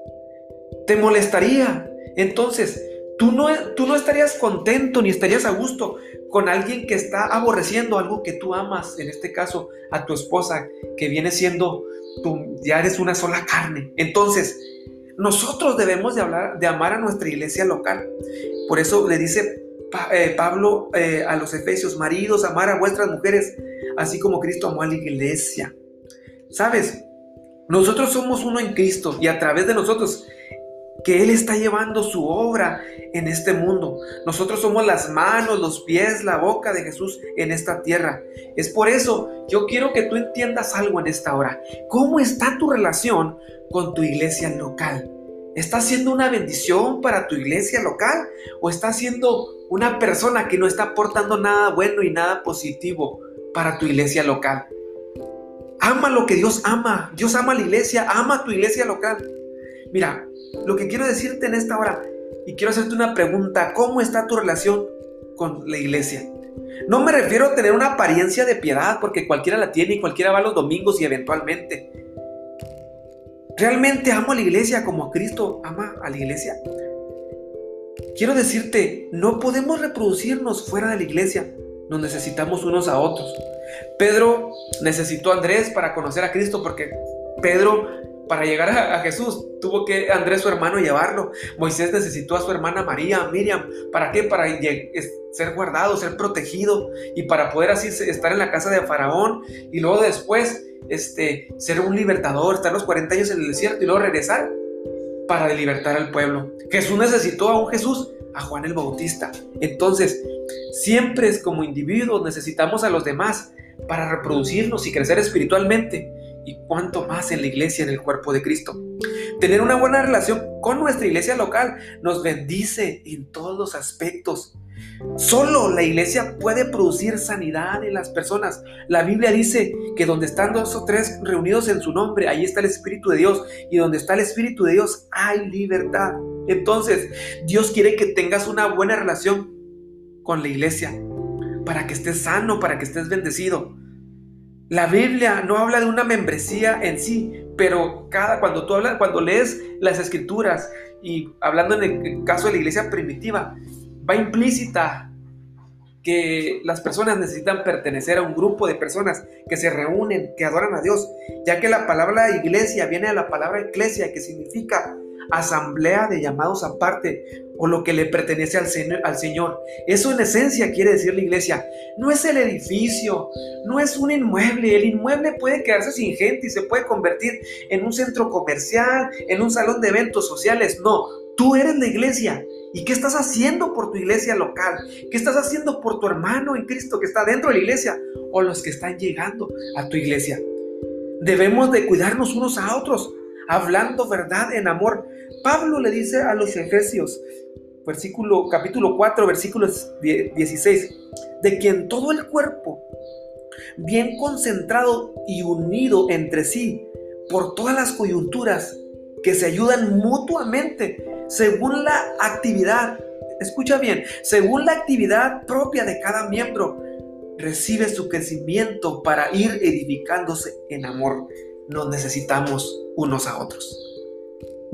Te 0.87 0.94
molestaría. 0.94 1.90
Entonces, 2.17 2.81
tú 3.19 3.32
no, 3.32 3.49
tú 3.75 3.87
no 3.87 3.97
estarías 3.97 4.35
contento 4.35 5.02
ni 5.02 5.11
estarías 5.11 5.44
a 5.44 5.50
gusto 5.50 5.97
con 6.34 6.48
alguien 6.48 6.88
que 6.88 6.96
está 6.96 7.26
aborreciendo 7.26 7.96
algo 7.96 8.25
que 8.25 8.32
tú 8.32 8.56
amas, 8.56 8.98
en 8.98 9.08
este 9.08 9.31
caso 9.31 9.69
a 9.92 10.04
tu 10.04 10.14
esposa, 10.14 10.66
que 10.96 11.08
viene 11.08 11.31
siendo, 11.31 11.84
tú 12.25 12.56
ya 12.60 12.81
eres 12.81 12.98
una 12.98 13.14
sola 13.14 13.46
carne. 13.46 13.92
Entonces, 13.96 14.58
nosotros 15.16 15.76
debemos 15.76 16.16
de, 16.16 16.22
hablar, 16.22 16.58
de 16.58 16.66
amar 16.66 16.94
a 16.94 16.98
nuestra 16.98 17.28
iglesia 17.28 17.64
local. 17.64 18.10
Por 18.69 18.81
eso 18.81 19.08
le 19.08 19.16
dice 19.16 19.62
eh, 20.10 20.34
Pablo 20.36 20.90
eh, 20.92 21.25
a 21.25 21.36
los 21.36 21.54
efesios, 21.54 21.96
maridos, 21.98 22.44
amar 22.44 22.69
a 22.69 22.80
vuestras 22.80 23.08
mujeres, 23.12 23.54
así 23.96 24.19
como 24.19 24.40
Cristo 24.40 24.66
amó 24.66 24.82
a 24.82 24.88
la 24.88 24.94
iglesia. 24.94 25.72
¿Sabes? 26.50 27.04
Nosotros 27.69 28.12
somos 28.12 28.44
uno 28.44 28.58
en 28.58 28.75
Cristo 28.75 29.19
y 29.20 29.28
a 29.28 29.38
través 29.38 29.69
de 29.69 29.75
nosotros 29.75 30.26
que 31.02 31.23
Él 31.23 31.31
está 31.31 31.56
llevando 31.56 32.02
su 32.02 32.26
obra 32.26 32.82
en 33.12 33.29
este 33.29 33.52
mundo. 33.52 33.99
Nosotros 34.26 34.61
somos 34.61 34.85
las 34.87 35.11
manos, 35.11 35.61
los 35.61 35.82
pies, 35.82 36.25
la 36.25 36.37
boca 36.38 36.73
de 36.73 36.82
Jesús 36.82 37.20
en 37.37 37.52
esta 37.52 37.82
tierra. 37.82 38.23
Es 38.56 38.69
por 38.69 38.88
eso 38.88 39.31
yo 39.49 39.67
quiero 39.67 39.93
que 39.93 40.05
tú 40.05 40.17
entiendas 40.17 40.75
algo 40.75 41.00
en 41.00 41.06
esta 41.06 41.35
hora. 41.35 41.61
¿Cómo 41.88 42.20
está 42.20 42.56
tu 42.58 42.70
relación 42.70 43.38
con 43.70 43.94
tu 43.94 44.02
iglesia 44.02 44.50
local? 44.50 45.11
¿Está 45.55 45.81
siendo 45.81 46.12
una 46.12 46.31
bendición 46.31 47.00
para 47.00 47.29
tu 47.29 47.37
iglesia 47.37 47.81
local 47.81 48.29
o 48.61 48.70
está 48.70 48.93
siendo 48.93 49.47
una 49.70 49.99
persona 50.00 50.49
que 50.49 50.58
no 50.58 50.67
está 50.67 50.82
aportando 50.82 51.38
nada 51.38 51.70
bueno 51.70 52.02
y 52.02 52.11
nada 52.11 52.43
positivo 52.43 53.20
para 53.52 53.79
tu 53.79 53.87
iglesia 53.87 54.25
local? 54.25 54.67
Ama 55.79 56.08
lo 56.08 56.26
que 56.26 56.35
Dios 56.35 56.62
ama. 56.64 57.12
Dios 57.14 57.35
ama 57.37 57.55
la 57.55 57.61
iglesia, 57.61 58.06
ama 58.11 58.43
tu 58.44 58.50
iglesia 58.50 58.85
local. 58.85 59.19
Mira, 59.93 60.26
lo 60.66 60.76
que 60.76 60.88
quiero 60.88 61.06
decirte 61.06 61.46
en 61.46 61.54
esta 61.54 61.78
hora 61.78 62.02
y 62.46 62.54
quiero 62.54 62.70
hacerte 62.70 62.94
una 62.94 63.14
pregunta, 63.14 63.72
¿cómo 63.74 64.00
está 64.00 64.26
tu 64.26 64.36
relación 64.36 64.86
con 65.36 65.68
la 65.68 65.78
iglesia? 65.78 66.28
No 66.88 67.02
me 67.02 67.12
refiero 67.12 67.46
a 67.46 67.54
tener 67.54 67.72
una 67.72 67.94
apariencia 67.94 68.44
de 68.44 68.56
piedad, 68.56 68.98
porque 69.00 69.26
cualquiera 69.26 69.58
la 69.58 69.72
tiene 69.72 69.94
y 69.94 70.00
cualquiera 70.00 70.32
va 70.32 70.40
los 70.40 70.54
domingos 70.54 71.00
y 71.00 71.04
eventualmente. 71.04 71.90
¿Realmente 73.56 74.12
amo 74.12 74.32
a 74.32 74.34
la 74.34 74.40
iglesia 74.40 74.84
como 74.84 75.10
Cristo 75.10 75.60
ama 75.64 75.94
a 76.02 76.10
la 76.10 76.16
iglesia? 76.16 76.56
Quiero 78.16 78.34
decirte, 78.34 79.08
no 79.12 79.38
podemos 79.38 79.80
reproducirnos 79.80 80.68
fuera 80.68 80.90
de 80.90 80.96
la 80.96 81.02
iglesia, 81.02 81.54
nos 81.88 82.00
necesitamos 82.00 82.64
unos 82.64 82.88
a 82.88 82.98
otros. 82.98 83.34
Pedro 83.98 84.50
necesitó 84.82 85.32
a 85.32 85.36
Andrés 85.36 85.70
para 85.70 85.94
conocer 85.94 86.24
a 86.24 86.32
Cristo 86.32 86.62
porque 86.62 86.90
Pedro 87.42 87.88
para 88.29 88.44
llegar 88.44 88.71
a, 88.71 88.99
Jesús 89.00 89.47
tuvo 89.61 89.85
que 89.85 90.11
Andrés 90.11 90.43
su 90.43 90.49
hermano 90.49 90.79
llevarlo. 90.79 91.32
Moisés 91.59 91.93
necesitó 91.93 92.37
a 92.37 92.41
su 92.41 92.50
hermana 92.50 92.82
María, 92.82 93.29
Miriam. 93.31 93.69
¿Para 93.93 94.12
qué? 94.12 94.25
Para 94.25 94.47
ser 95.32 95.55
guardado, 95.55 95.97
ser 95.97 96.17
protegido 96.17 96.91
y 97.15 97.25
para 97.25 97.50
poder 97.50 97.71
así 97.71 97.88
estar 97.88 98.32
en 98.32 98.38
la 98.38 98.50
casa 98.50 98.71
de 98.71 98.82
Faraón 98.82 99.43
y 99.73 99.81
luego 99.81 100.00
después 100.00 100.65
este, 100.88 101.49
ser 101.59 101.81
un 101.81 101.97
libertador, 101.97 102.56
estar 102.56 102.73
los 102.73 102.85
40 102.85 103.15
años 103.15 103.31
en 103.31 103.41
el 103.41 103.49
desierto 103.49 103.82
y 103.82 103.87
luego 103.87 104.00
regresar 104.00 104.50
para 105.26 105.53
libertar 105.53 105.97
al 105.97 106.11
pueblo. 106.11 106.53
Jesús 106.71 106.99
necesitó 106.99 107.49
a 107.49 107.59
un 107.59 107.69
Jesús, 107.69 108.11
a 108.35 108.43
Juan 108.43 108.65
el 108.65 108.75
Bautista. 108.75 109.32
Entonces, 109.61 110.23
siempre 110.73 111.29
es 111.29 111.43
como 111.43 111.65
individuos 111.65 112.23
necesitamos 112.23 112.85
a 112.85 112.91
los 112.91 113.05
demás 113.05 113.53
para 113.88 114.11
reproducirnos 114.11 114.87
y 114.87 114.93
crecer 114.93 115.19
espiritualmente 115.19 116.13
y 116.46 116.56
cuánto 116.67 117.06
más 117.06 117.31
en 117.32 117.41
la 117.41 117.46
iglesia, 117.46 117.85
en 117.85 117.91
el 117.91 118.00
cuerpo 118.00 118.32
de 118.32 118.43
Cristo. 118.43 118.81
Tener 119.41 119.61
una 119.61 119.76
buena 119.76 120.02
relación 120.02 120.43
con 120.61 120.81
nuestra 120.81 121.06
iglesia 121.06 121.37
local 121.37 121.76
nos 122.02 122.23
bendice 122.23 123.02
en 123.05 123.31
todos 123.31 123.58
los 123.58 123.75
aspectos. 123.75 124.56
Solo 125.17 125.70
la 125.70 125.82
iglesia 125.82 126.37
puede 126.38 126.64
producir 126.64 127.19
sanidad 127.19 127.85
en 127.85 127.94
las 127.94 128.11
personas. 128.11 128.62
La 128.88 129.02
Biblia 129.02 129.31
dice 129.32 129.73
que 129.96 130.06
donde 130.06 130.26
están 130.26 130.52
dos 130.52 130.75
o 130.75 130.85
tres 130.85 131.19
reunidos 131.23 131.69
en 131.69 131.81
su 131.81 131.93
nombre, 131.93 132.29
ahí 132.29 132.44
está 132.44 132.61
el 132.61 132.67
Espíritu 132.67 133.11
de 133.11 133.18
Dios. 133.18 133.45
Y 133.71 133.78
donde 133.78 133.99
está 133.99 134.14
el 134.14 134.21
Espíritu 134.21 134.64
de 134.64 134.73
Dios 134.73 135.07
hay 135.11 135.49
libertad. 135.49 136.14
Entonces, 136.49 137.11
Dios 137.47 137.71
quiere 137.71 137.97
que 137.97 138.07
tengas 138.07 138.49
una 138.49 138.66
buena 138.75 138.97
relación 138.97 139.52
con 140.23 140.42
la 140.42 140.49
iglesia 140.49 140.92
para 141.64 141.87
que 141.87 141.95
estés 141.95 142.23
sano, 142.23 142.61
para 142.61 142.78
que 142.78 142.85
estés 142.85 143.09
bendecido. 143.09 143.76
La 144.75 144.88
Biblia 144.88 145.40
no 145.40 145.57
habla 145.57 145.78
de 145.78 145.87
una 145.87 146.02
membresía 146.02 146.81
en 146.83 146.99
sí, 146.99 147.45
pero 147.57 148.09
cada 148.11 148.40
cuando 148.40 148.66
tú 148.66 148.75
hablas, 148.75 148.97
cuando 148.97 149.21
lees 149.21 149.62
las 149.78 150.00
escrituras 150.00 150.69
y 151.00 151.33
hablando 151.40 151.81
en 151.81 152.04
el 152.04 152.25
caso 152.25 152.49
de 152.49 152.54
la 152.54 152.59
iglesia 152.59 152.90
primitiva, 152.90 153.54
va 154.11 154.16
implícita 154.16 155.12
que 156.02 156.61
las 156.64 156.81
personas 156.81 157.19
necesitan 157.19 157.62
pertenecer 157.62 158.19
a 158.19 158.23
un 158.23 158.35
grupo 158.35 158.66
de 158.66 158.75
personas 158.75 159.25
que 159.49 159.57
se 159.57 159.71
reúnen, 159.71 160.33
que 160.37 160.45
adoran 160.45 160.75
a 160.75 160.83
Dios, 160.83 161.09
ya 161.47 161.61
que 161.61 161.69
la 161.69 161.87
palabra 161.87 162.37
iglesia 162.37 162.87
viene 162.87 163.07
de 163.07 163.14
la 163.14 163.28
palabra 163.28 163.61
eclesia, 163.61 164.12
que 164.12 164.19
significa 164.19 164.97
asamblea 165.31 166.09
de 166.09 166.21
llamados 166.21 166.64
aparte 166.64 167.45
o 167.57 167.66
lo 167.66 167.85
que 167.85 167.93
le 167.93 168.07
pertenece 168.07 168.59
al, 168.59 168.66
Señor. 169.16 169.61
Eso 169.87 170.12
en 170.12 170.21
esencia 170.21 170.73
quiere 170.73 170.93
decir 170.93 171.14
la 171.14 171.23
iglesia. 171.23 171.64
No 171.99 172.11
es 172.11 172.25
el 172.25 172.37
edificio, 172.37 173.28
no 173.66 173.78
es 173.78 173.97
un 173.97 174.11
inmueble. 174.11 174.76
El 174.76 174.85
inmueble 174.85 175.35
puede 175.38 175.62
quedarse 175.62 175.93
sin 175.93 176.16
gente 176.16 176.47
y 176.47 176.50
se 176.50 176.62
puede 176.62 176.87
convertir 176.87 177.40
en 177.71 177.85
un 177.85 177.93
centro 177.93 178.31
comercial, 178.31 179.11
en 179.28 179.43
un 179.43 179.50
salón 179.50 179.81
de 179.81 179.88
eventos 179.88 180.26
sociales. 180.26 180.81
No, 180.83 181.07
tú 181.37 181.54
eres 181.54 181.76
la 181.76 181.87
iglesia. 181.87 182.45
¿Y 182.73 182.85
qué 182.85 182.93
estás 182.93 183.14
haciendo 183.14 183.73
por 183.73 183.93
tu 183.93 183.99
iglesia 183.99 184.35
local? 184.35 184.78
¿Qué 185.11 185.16
estás 185.16 185.37
haciendo 185.37 185.81
por 185.81 186.00
tu 186.00 186.09
hermano 186.09 186.57
en 186.57 186.66
Cristo 186.66 186.99
que 186.99 187.07
está 187.07 187.25
dentro 187.25 187.50
de 187.50 187.57
la 187.57 187.62
iglesia 187.62 187.97
o 188.33 188.43
los 188.43 188.62
que 188.62 188.71
están 188.71 188.99
llegando 188.99 189.49
a 189.76 189.88
tu 189.88 189.97
iglesia? 189.97 190.40
Debemos 191.21 191.71
de 191.71 191.87
cuidarnos 191.87 192.35
unos 192.35 192.59
a 192.59 192.76
otros 192.76 193.14
hablando 193.48 194.08
verdad 194.08 194.54
en 194.54 194.68
amor. 194.68 195.06
Pablo 195.42 195.80
le 195.80 195.90
dice 195.90 196.22
a 196.22 196.34
los 196.34 196.56
Efesios, 196.56 197.20
versículo, 197.86 198.48
capítulo 198.48 198.96
4, 198.96 199.26
versículo 199.26 199.68
16, 200.00 200.96
de 201.42 201.58
quien 201.58 201.88
todo 201.88 202.12
el 202.12 202.26
cuerpo, 202.26 202.82
bien 203.76 204.16
concentrado 204.16 205.14
y 205.26 205.42
unido 205.42 206.06
entre 206.10 206.44
sí, 206.44 206.86
por 207.28 207.54
todas 207.54 207.74
las 207.74 207.92
coyunturas 207.92 208.78
que 209.22 209.34
se 209.34 209.46
ayudan 209.46 209.98
mutuamente 209.98 211.24
según 211.28 211.84
la 211.84 212.14
actividad, 212.20 212.98
escucha 213.40 213.78
bien, 213.78 214.04
según 214.22 214.64
la 214.64 214.72
actividad 214.72 215.46
propia 215.46 215.84
de 215.84 216.00
cada 216.00 216.28
miembro, 216.28 216.82
recibe 217.38 217.88
su 217.88 218.08
crecimiento 218.08 219.02
para 219.02 219.34
ir 219.34 219.58
edificándose 219.62 220.54
en 220.68 220.84
amor. 220.84 221.26
Nos 221.68 221.88
necesitamos 221.88 222.80
unos 222.97 223.26
a 223.26 223.38
otros. 223.38 223.85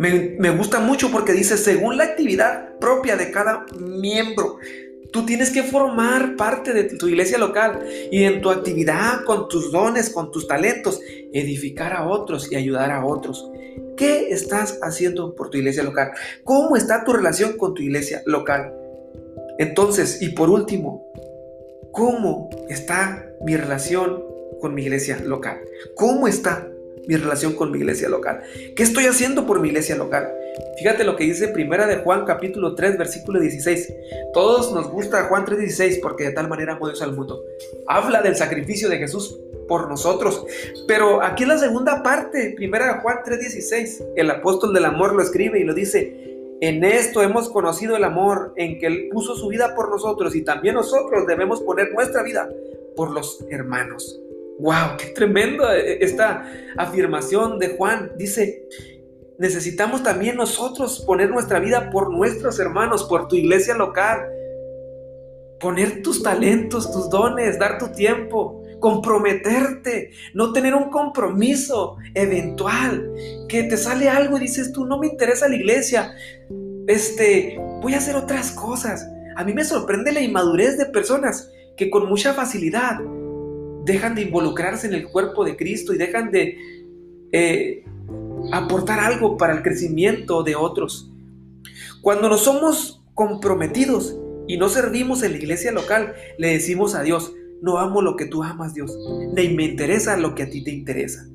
Me, 0.01 0.51
gusta 0.57 0.81
mucho 0.81 1.11
porque 1.11 1.35
dice, 1.35 1.59
según 1.59 1.99
la 1.99 2.05
actividad 2.05 2.79
propia 2.79 3.19
de 3.19 3.31
cada 3.31 3.67
miembro, 3.79 4.57
tú 5.13 5.27
tienes 5.27 5.51
que 5.51 5.63
formar 5.63 6.37
parte 6.37 6.73
de 6.73 6.85
tu 6.85 7.07
iglesia 7.07 7.37
local 7.37 7.87
y 8.11 8.25
en 8.25 8.41
tu 8.41 8.49
actividad, 8.49 9.25
con 9.27 9.49
tus 9.49 9.71
dones, 9.71 10.09
con 10.09 10.33
tus 10.33 10.49
talentos, 10.49 11.03
edificar 11.35 11.93
a 11.93 12.09
otros 12.09 12.51
y 12.51 12.57
ayudar 12.57 12.91
a 12.91 13.05
otros. 13.05 13.51
¿Qué 13.99 14.31
estás 14.31 14.79
haciendo 14.81 15.35
por 15.35 15.51
tu 15.51 15.59
iglesia 15.59 15.83
local? 15.83 16.13
¿Cómo 16.45 16.77
está 16.77 17.05
tu 17.05 17.13
relación 17.13 17.59
con 17.59 17.75
tu 17.75 17.83
iglesia 17.83 18.23
local? 18.25 18.73
Entonces, 19.59 20.23
y 20.23 20.31
por 20.31 20.49
último, 20.49 21.13
¿cómo 21.93 22.49
está 22.71 23.31
mi 23.45 23.55
relación 23.55 24.25
con 24.63 24.75
mi 24.75 24.85
iglesia 24.85 25.19
local? 25.23 25.61
¿Cómo 25.95 26.27
está 26.27 26.67
mi 27.07 27.17
relación 27.17 27.55
con 27.55 27.71
mi 27.71 27.79
iglesia 27.79 28.09
local? 28.09 28.43
¿Qué 28.77 28.83
estoy 28.83 29.07
haciendo 29.07 29.47
por 29.47 29.61
mi 29.61 29.69
iglesia 29.69 29.97
local? 29.97 30.29
Fíjate 30.79 31.05
lo 31.05 31.17
que 31.17 31.25
dice 31.25 31.49
Primera 31.49 31.87
de 31.87 31.97
Juan 31.97 32.25
capítulo 32.25 32.75
3 32.75 32.99
versículo 32.99 33.41
16. 33.41 33.93
Todos 34.33 34.73
nos 34.73 34.91
gusta 34.91 35.25
Juan 35.25 35.45
3:16 35.45 36.01
porque 36.01 36.25
de 36.25 36.33
tal 36.33 36.49
manera 36.49 36.75
amó 36.75 36.87
Dios 36.87 37.03
al 37.03 37.15
mundo. 37.15 37.43
Habla 37.87 38.23
del 38.23 38.37
sacrificio 38.37 38.89
de 38.89 38.99
Jesús 38.99 39.39
por 39.69 39.89
nosotros. 39.89 40.45
Pero 40.89 41.23
aquí 41.23 41.45
en 41.45 41.51
la 41.51 41.59
segunda 41.59 42.03
parte, 42.03 42.55
Primera 42.57 42.95
de 42.95 43.01
Juan 43.01 43.19
3:16, 43.25 44.05
el 44.17 44.31
apóstol 44.31 44.73
del 44.73 44.85
amor 44.85 45.15
lo 45.15 45.23
escribe 45.23 45.61
y 45.61 45.65
lo 45.65 45.75
dice, 45.75 46.31
en 46.63 46.85
esto 46.85 47.23
hemos 47.23 47.49
conocido 47.49 47.97
el 47.97 48.05
amor, 48.05 48.53
en 48.57 48.79
que 48.79 48.87
Él 48.87 49.09
puso 49.11 49.35
su 49.35 49.49
vida 49.49 49.75
por 49.75 49.89
nosotros 49.89 50.35
y 50.35 50.43
también 50.43 50.75
nosotros 50.75 51.27
debemos 51.27 51.63
poner 51.63 51.93
nuestra 51.93 52.23
vida 52.23 52.51
por 52.97 53.13
los 53.13 53.45
hermanos. 53.49 54.21
¡Wow! 54.61 54.99
¡Qué 54.99 55.07
tremenda 55.15 55.75
esta 55.77 56.45
afirmación 56.77 57.59
de 57.59 57.77
Juan! 57.77 58.13
Dice, 58.19 58.69
necesitamos 59.39 60.03
también 60.03 60.37
nosotros 60.37 61.03
poner 61.07 61.31
nuestra 61.31 61.61
vida 61.61 61.89
por 61.91 62.13
nuestros 62.13 62.59
hermanos, 62.59 63.05
por 63.05 63.27
tu 63.27 63.37
iglesia 63.37 63.75
local. 63.75 64.21
Poner 65.59 66.03
tus 66.03 66.23
talentos, 66.23 66.93
tus 66.93 67.09
dones, 67.09 67.59
dar 67.59 67.79
tu 67.79 67.89
tiempo, 67.89 68.63
comprometerte, 68.81 70.11
no 70.35 70.53
tener 70.53 70.75
un 70.75 70.91
compromiso 70.91 71.97
eventual, 72.15 73.13
que 73.49 73.63
te 73.63 73.79
sale 73.79 74.11
algo 74.11 74.37
y 74.37 74.41
dices 74.41 74.73
tú, 74.73 74.85
no 74.85 74.99
me 74.99 75.07
interesa 75.07 75.49
la 75.49 75.57
iglesia, 75.57 76.15
este, 76.87 77.59
voy 77.81 77.95
a 77.95 77.99
hacer 77.99 78.17
otras 78.17 78.51
cosas. 78.53 79.09
A 79.37 79.45
mí 79.45 79.55
me 79.55 79.65
sorprende 79.65 80.13
la 80.13 80.21
inmadurez 80.21 80.77
de 80.77 80.87
personas 80.87 81.51
que 81.77 81.89
con 81.89 82.09
mucha 82.09 82.35
facilidad 82.35 82.99
dejan 83.85 84.15
de 84.15 84.23
involucrarse 84.23 84.87
en 84.87 84.95
el 84.95 85.09
cuerpo 85.09 85.45
de 85.45 85.57
Cristo 85.57 85.95
y 85.95 85.99
dejan 85.99 86.31
de 86.31 86.57
eh, 87.33 87.85
aportar 88.53 89.01
algo 89.01 89.37
para 89.37 89.55
el 89.55 89.63
crecimiento 89.63 90.43
de 90.43 90.57
otros. 90.57 91.11
Cuando 92.03 92.29
no 92.29 92.39
somos 92.39 93.03
comprometidos 93.15 94.17
y 94.47 94.57
no 94.57 94.69
servimos 94.69 95.23
en 95.23 95.33
la 95.33 95.39
iglesia 95.39 95.73
local, 95.73 96.15
le 96.39 96.49
decimos 96.49 96.95
a 96.95 97.03
Dios, 97.03 97.33
no 97.63 97.79
amo 97.79 98.01
lo 98.01 98.17
que 98.17 98.27
tú 98.27 98.43
amas, 98.43 98.75
Dios, 98.75 98.97
ni 99.35 99.49
me 99.51 99.65
interesa 99.65 100.17
lo 100.17 100.35
que 100.35 100.45
a 100.45 100.51
ti 100.51 100.65
te 100.65 100.71
interesa. 100.71 101.27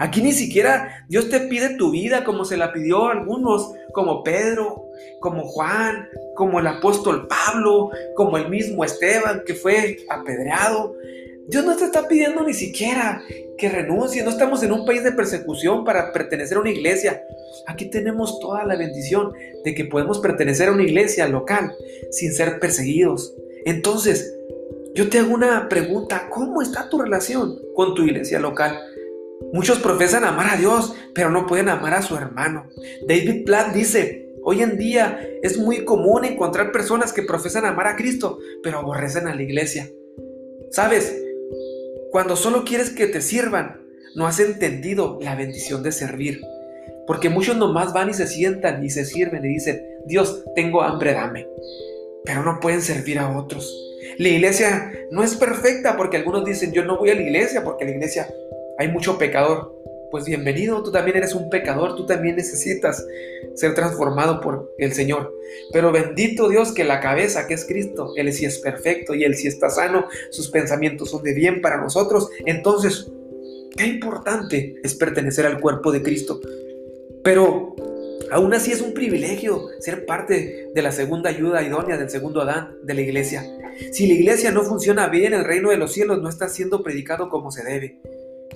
Aquí 0.00 0.22
ni 0.22 0.32
siquiera 0.32 1.04
Dios 1.08 1.28
te 1.28 1.40
pide 1.40 1.76
tu 1.76 1.90
vida 1.90 2.24
como 2.24 2.46
se 2.46 2.56
la 2.56 2.72
pidió 2.72 3.06
a 3.06 3.12
algunos, 3.12 3.70
como 3.92 4.24
Pedro, 4.24 4.86
como 5.20 5.42
Juan, 5.42 6.08
como 6.34 6.58
el 6.58 6.66
apóstol 6.66 7.28
Pablo, 7.28 7.90
como 8.16 8.38
el 8.38 8.48
mismo 8.48 8.82
Esteban 8.82 9.42
que 9.44 9.54
fue 9.54 9.98
apedreado. 10.08 10.94
Dios 11.50 11.64
no 11.64 11.76
te 11.76 11.84
está 11.84 12.06
pidiendo 12.06 12.44
ni 12.44 12.54
siquiera 12.54 13.22
que 13.58 13.68
renuncie. 13.68 14.22
No 14.22 14.30
estamos 14.30 14.62
en 14.62 14.70
un 14.70 14.86
país 14.86 15.02
de 15.02 15.10
persecución 15.10 15.84
para 15.84 16.12
pertenecer 16.12 16.56
a 16.56 16.60
una 16.60 16.70
iglesia. 16.70 17.24
Aquí 17.66 17.90
tenemos 17.90 18.38
toda 18.38 18.64
la 18.64 18.76
bendición 18.76 19.32
de 19.64 19.74
que 19.74 19.84
podemos 19.84 20.20
pertenecer 20.20 20.68
a 20.68 20.72
una 20.72 20.84
iglesia 20.84 21.26
local 21.26 21.72
sin 22.12 22.32
ser 22.32 22.60
perseguidos. 22.60 23.34
Entonces, 23.64 24.32
yo 24.94 25.08
te 25.08 25.18
hago 25.18 25.34
una 25.34 25.68
pregunta, 25.68 26.28
¿cómo 26.30 26.62
está 26.62 26.88
tu 26.88 27.00
relación 27.00 27.58
con 27.74 27.96
tu 27.96 28.04
iglesia 28.04 28.38
local? 28.38 28.78
Muchos 29.52 29.80
profesan 29.80 30.24
amar 30.24 30.54
a 30.54 30.56
Dios, 30.56 30.94
pero 31.14 31.30
no 31.30 31.48
pueden 31.48 31.68
amar 31.68 31.94
a 31.94 32.02
su 32.02 32.14
hermano. 32.14 32.68
David 33.08 33.44
Platt 33.44 33.74
dice, 33.74 34.36
hoy 34.44 34.62
en 34.62 34.78
día 34.78 35.20
es 35.42 35.58
muy 35.58 35.84
común 35.84 36.24
encontrar 36.24 36.70
personas 36.70 37.12
que 37.12 37.22
profesan 37.22 37.64
amar 37.64 37.88
a 37.88 37.96
Cristo, 37.96 38.38
pero 38.62 38.78
aborrecen 38.78 39.26
a 39.26 39.34
la 39.34 39.42
iglesia. 39.42 39.90
¿Sabes? 40.70 41.20
Cuando 42.10 42.36
solo 42.36 42.64
quieres 42.64 42.90
que 42.90 43.06
te 43.06 43.20
sirvan, 43.20 43.80
no 44.16 44.26
has 44.26 44.40
entendido 44.40 45.18
la 45.20 45.36
bendición 45.36 45.82
de 45.82 45.92
servir. 45.92 46.40
Porque 47.06 47.28
muchos 47.28 47.56
nomás 47.56 47.92
van 47.92 48.10
y 48.10 48.14
se 48.14 48.26
sientan 48.26 48.84
y 48.84 48.90
se 48.90 49.04
sirven 49.04 49.44
y 49.44 49.48
dicen, 49.48 49.80
Dios, 50.06 50.44
tengo 50.54 50.82
hambre, 50.82 51.12
dame. 51.12 51.46
Pero 52.24 52.42
no 52.42 52.58
pueden 52.60 52.82
servir 52.82 53.18
a 53.18 53.36
otros. 53.36 53.72
La 54.18 54.28
iglesia 54.28 54.92
no 55.10 55.22
es 55.22 55.36
perfecta 55.36 55.96
porque 55.96 56.16
algunos 56.16 56.44
dicen 56.44 56.72
yo 56.72 56.84
no 56.84 56.98
voy 56.98 57.10
a 57.10 57.14
la 57.14 57.22
iglesia 57.22 57.64
porque 57.64 57.84
en 57.84 57.90
la 57.90 57.96
iglesia 57.96 58.28
hay 58.78 58.88
mucho 58.88 59.16
pecador. 59.16 59.74
Pues 60.10 60.24
bienvenido, 60.24 60.82
tú 60.82 60.90
también 60.90 61.18
eres 61.18 61.36
un 61.36 61.48
pecador, 61.50 61.94
tú 61.94 62.04
también 62.04 62.34
necesitas 62.34 63.06
ser 63.54 63.74
transformado 63.74 64.40
por 64.40 64.74
el 64.78 64.92
Señor. 64.92 65.32
Pero 65.72 65.92
bendito 65.92 66.48
Dios 66.48 66.72
que 66.72 66.82
la 66.82 67.00
cabeza, 67.00 67.46
que 67.46 67.54
es 67.54 67.64
Cristo, 67.64 68.12
Él 68.16 68.32
sí 68.32 68.44
es 68.44 68.58
perfecto 68.58 69.14
y 69.14 69.22
Él 69.22 69.36
sí 69.36 69.46
está 69.46 69.70
sano, 69.70 70.08
sus 70.30 70.50
pensamientos 70.50 71.10
son 71.10 71.22
de 71.22 71.32
bien 71.32 71.60
para 71.60 71.80
nosotros. 71.80 72.28
Entonces, 72.44 73.08
qué 73.76 73.86
importante 73.86 74.80
es 74.82 74.94
pertenecer 74.94 75.46
al 75.46 75.60
cuerpo 75.60 75.92
de 75.92 76.02
Cristo. 76.02 76.40
Pero 77.22 77.76
aún 78.32 78.52
así 78.52 78.72
es 78.72 78.80
un 78.80 78.94
privilegio 78.94 79.68
ser 79.78 80.06
parte 80.06 80.70
de 80.74 80.82
la 80.82 80.90
segunda 80.90 81.30
ayuda 81.30 81.62
idónea 81.62 81.96
del 81.96 82.10
segundo 82.10 82.40
Adán 82.40 82.74
de 82.82 82.94
la 82.94 83.00
iglesia. 83.02 83.44
Si 83.92 84.08
la 84.08 84.14
iglesia 84.14 84.50
no 84.50 84.64
funciona 84.64 85.06
bien, 85.06 85.34
el 85.34 85.44
reino 85.44 85.70
de 85.70 85.76
los 85.76 85.92
cielos 85.92 86.20
no 86.20 86.28
está 86.28 86.48
siendo 86.48 86.82
predicado 86.82 87.28
como 87.28 87.52
se 87.52 87.62
debe. 87.62 88.00